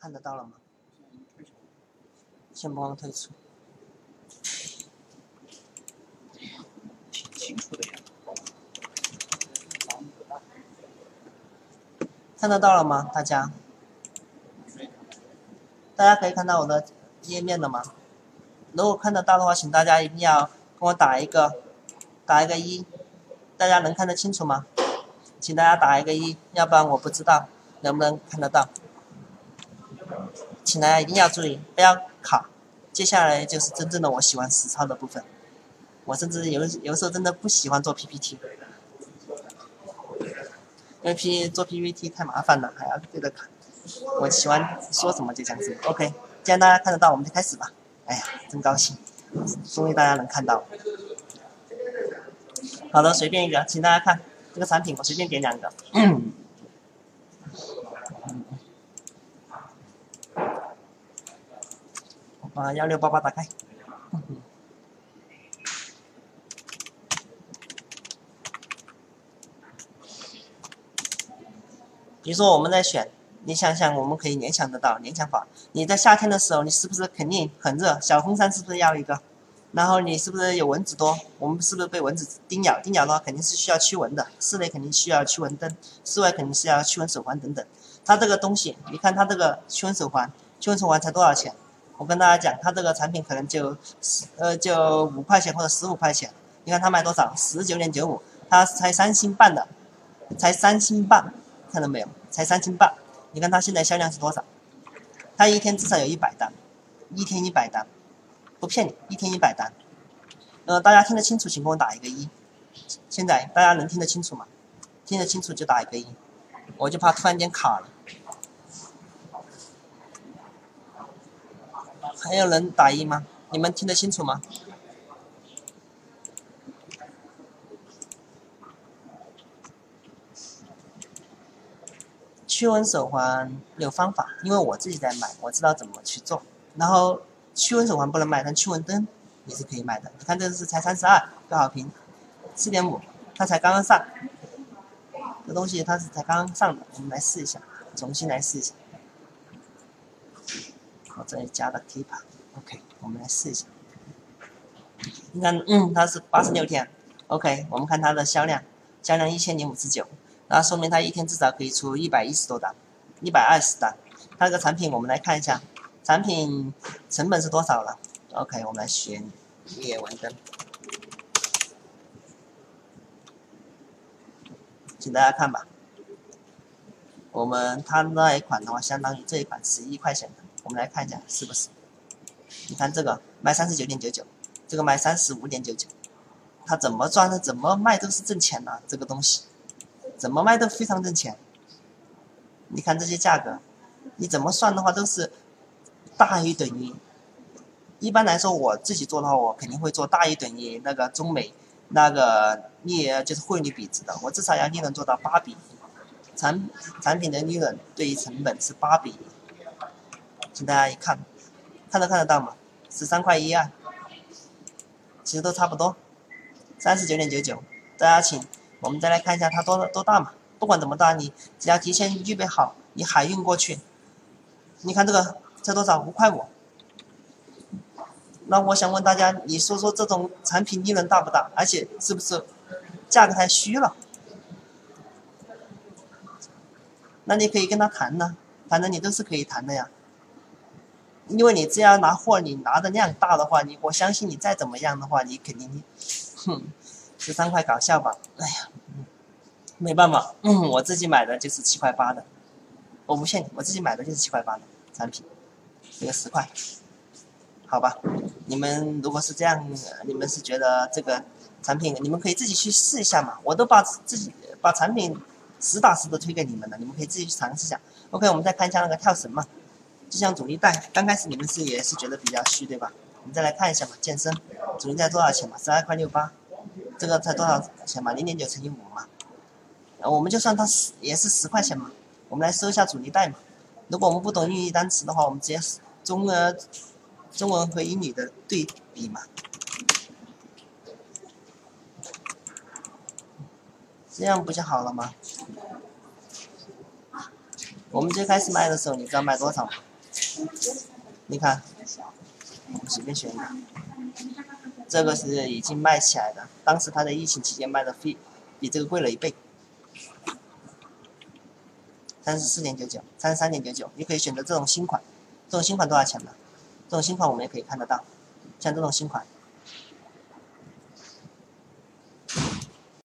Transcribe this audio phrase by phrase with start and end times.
[0.00, 0.52] 看得到了吗？
[2.54, 3.32] 先帮我退出。
[7.10, 7.98] 挺清楚的呀。
[12.38, 13.10] 看得到了吗？
[13.12, 13.52] 大家？
[15.94, 16.86] 大家可以看到我的
[17.24, 17.82] 页面了吗？
[18.72, 20.46] 如果看得到的话，请大家一定要
[20.78, 21.60] 跟我打一个，
[22.24, 22.86] 打一个一。
[23.58, 24.64] 大家能看得清楚吗？
[25.38, 27.48] 请大家打一个一，要不然我不知道
[27.82, 28.70] 能不能看得到。
[30.70, 32.48] 请大家一定要注意，不要卡。
[32.92, 35.24] 接下来就是真正的我喜欢实操的部分。
[36.04, 38.38] 我甚至有有时候真的不喜欢做 PPT，
[40.20, 40.28] 因
[41.02, 43.48] 为 P 做 PPT 太麻烦了，还要对着看。
[44.20, 45.76] 我喜欢说什么就讲什么。
[45.86, 46.14] OK，
[46.44, 47.72] 既然大家看得到，我们就开始吧。
[48.06, 48.96] 哎呀，真高兴，
[49.64, 50.64] 终于大家能看到。
[52.92, 54.20] 好的，随便一个，请大家看
[54.54, 55.72] 这个产品，我随便点两个。
[62.60, 63.48] 把幺六八八打开。
[72.22, 73.08] 比如说我们在选，
[73.44, 75.46] 你想想，我们可以联想得到联想法。
[75.72, 77.98] 你在夏天的时候，你是不是肯定很热？
[77.98, 79.20] 小风扇是不是要一个？
[79.72, 81.18] 然后你是不是有蚊子多？
[81.38, 82.78] 我们是不是被蚊子叮咬？
[82.82, 87.64] 叮咬的话肯定是需要驱蚊的，室内肯定需要驱蚊灯，室外肯定是要驱蚊手环等等。
[88.04, 91.54] 它这个东西，你看它这个驱蚊手环，驱蚊手环才多少钱？
[92.00, 96.32] 我跟大家讲，他这个产品可能就十呃就五块钱或者十五块钱。
[96.64, 97.34] 你看他卖多少？
[97.36, 99.68] 十九点九五，他才三星半的，
[100.38, 101.30] 才三星半。
[101.70, 102.08] 看到没有？
[102.30, 102.94] 才三星半，
[103.32, 104.42] 你看他现在销量是多少？
[105.36, 106.50] 他一天至少有一百单，
[107.14, 107.86] 一天一百单，
[108.58, 109.70] 不骗你，一天一百单。
[110.64, 112.30] 呃，大家听得清楚，请给我打一个一。
[113.10, 114.46] 现在大家能听得清楚吗？
[115.04, 116.06] 听得清楚就打一个一，
[116.78, 117.89] 我就怕突然间卡了。
[122.22, 123.26] 还有人打一吗？
[123.50, 124.40] 你们听得清楚吗？
[132.46, 136.42] 驱蚊手环有方法，因为我自己在卖，我知道怎么去做。
[136.76, 137.22] 然后
[137.54, 139.08] 驱蚊手环不能卖，但驱蚊灯
[139.46, 140.12] 也是可以卖的。
[140.18, 141.90] 你看这是才三十二个好评，
[142.54, 143.00] 四点五，
[143.34, 144.04] 它才刚刚上。
[145.46, 147.60] 这东西它是才刚刚上的，我们来试一下，
[147.96, 148.74] 重新来试一下。
[151.30, 153.66] 我这里加了 keep，OK，我们来试一下。
[155.30, 156.90] 你看，嗯，它是八十六天
[157.28, 158.64] ，OK，我们看它的销量，
[159.00, 160.08] 销量一千零五十九。
[160.48, 162.74] 那说明它一天至少可以出一百一十多单，
[163.20, 163.96] 一百二十单。
[164.36, 165.62] 它这个产品我们来看一下，
[166.02, 166.74] 产品
[167.08, 167.96] 成本是多少了
[168.32, 169.30] ？OK，我们来选
[169.78, 170.32] 灭蚊灯，
[174.98, 175.64] 请大家看吧。
[177.30, 180.28] 我们它那一款的话，相当于这一款十一块钱，
[180.70, 181.68] 我们来看一下是不是？
[182.68, 184.24] 你看这个卖三十九点九九，
[184.68, 185.88] 这个卖三十五点九九，
[186.64, 187.40] 它怎么赚的？
[187.40, 189.42] 怎么卖都是挣钱的这个东西。
[190.16, 191.36] 怎么卖都非常挣钱。
[192.68, 193.58] 你看这些价格，
[194.14, 195.32] 你怎么算的话都是
[196.16, 196.94] 大于等于。
[197.98, 201.52] 一般来说，我自己做的话，我肯定会做大于等于那个中美
[201.88, 205.56] 那个利就是汇率比值的，我至少要利润做到八比，
[206.36, 206.70] 产
[207.02, 209.18] 产品的利润对于成本是八比。
[210.60, 211.18] 请大家一看，
[211.90, 212.54] 看得看得到吗？
[212.90, 213.70] 十三块一啊，
[215.24, 215.96] 其实都差不多，
[216.78, 217.62] 三十九点九九，
[217.96, 218.46] 大家请。
[218.80, 220.34] 我们再来看一下它多多大嘛？
[220.58, 223.78] 不管怎么大，你只要提前预备好，你海运过去。
[224.82, 225.98] 你看这个才多少？
[226.02, 226.44] 五块五。
[228.44, 231.50] 那我想问大家，你说说这种产品利润大不大？
[231.54, 232.44] 而且是不是
[233.08, 233.96] 价格太虚了？
[237.24, 238.36] 那你可以跟他谈呢，
[238.68, 239.88] 反正你都是可以谈的呀。
[241.30, 245.82] 因为你只要拿货，你拿的量大的话，你我相信你再怎么样的话，你肯定，
[246.36, 246.64] 哼。
[247.22, 248.16] 十三块搞笑吧？
[248.38, 248.70] 哎呀，
[249.76, 252.24] 没办法，嗯我自己买的就是七块八的，
[253.04, 254.62] 我不骗你，我自己买的就是七块八的
[254.94, 255.22] 产品，
[255.98, 256.48] 这个十块，
[257.66, 257.98] 好吧？
[258.46, 259.70] 你们如果是这样，
[260.06, 261.22] 你们是觉得这个
[261.62, 263.38] 产品，你们可以自己去试一下嘛？
[263.44, 265.14] 我都把自己把产品
[265.60, 267.78] 实打实的推给你们了，你们可以自己去尝试一下。
[268.12, 269.46] OK，我们再看一下那个跳绳嘛，
[270.10, 272.92] 就像阻力带，刚开始你们是也是觉得比较虚对吧？
[273.22, 274.36] 我们再来看一下嘛，健身
[274.78, 275.56] 阻力带多少钱嘛？
[275.56, 276.32] 十二块六八。
[276.98, 278.12] 这个才多少钱嘛？
[278.12, 279.06] 零点九乘以五嘛，
[280.02, 281.90] 我们就算它十也是十块钱嘛。
[282.28, 283.36] 我们来搜一下阻力带嘛。
[283.88, 285.58] 如果我们不懂英语单词的话，我们直接
[286.04, 286.54] 中呃
[287.32, 289.22] 中文和英语的对比嘛。
[294.12, 295.14] 这样不就好了吗？
[297.90, 299.70] 我们最开始卖的时候，你知道卖多少吗？
[301.26, 301.62] 你看，
[302.88, 303.44] 随便选一个，
[304.88, 308.16] 这个是已经卖起来的，当时他在疫情期间卖的费
[308.58, 309.34] 比这个贵了一倍，
[312.22, 315.02] 三十四点九九，三十三点九九，你可以选择这种新款，
[315.48, 316.32] 这种新款多少钱呢？
[316.88, 318.04] 这种新款我们也可以看得到，
[318.58, 319.24] 像这种新款。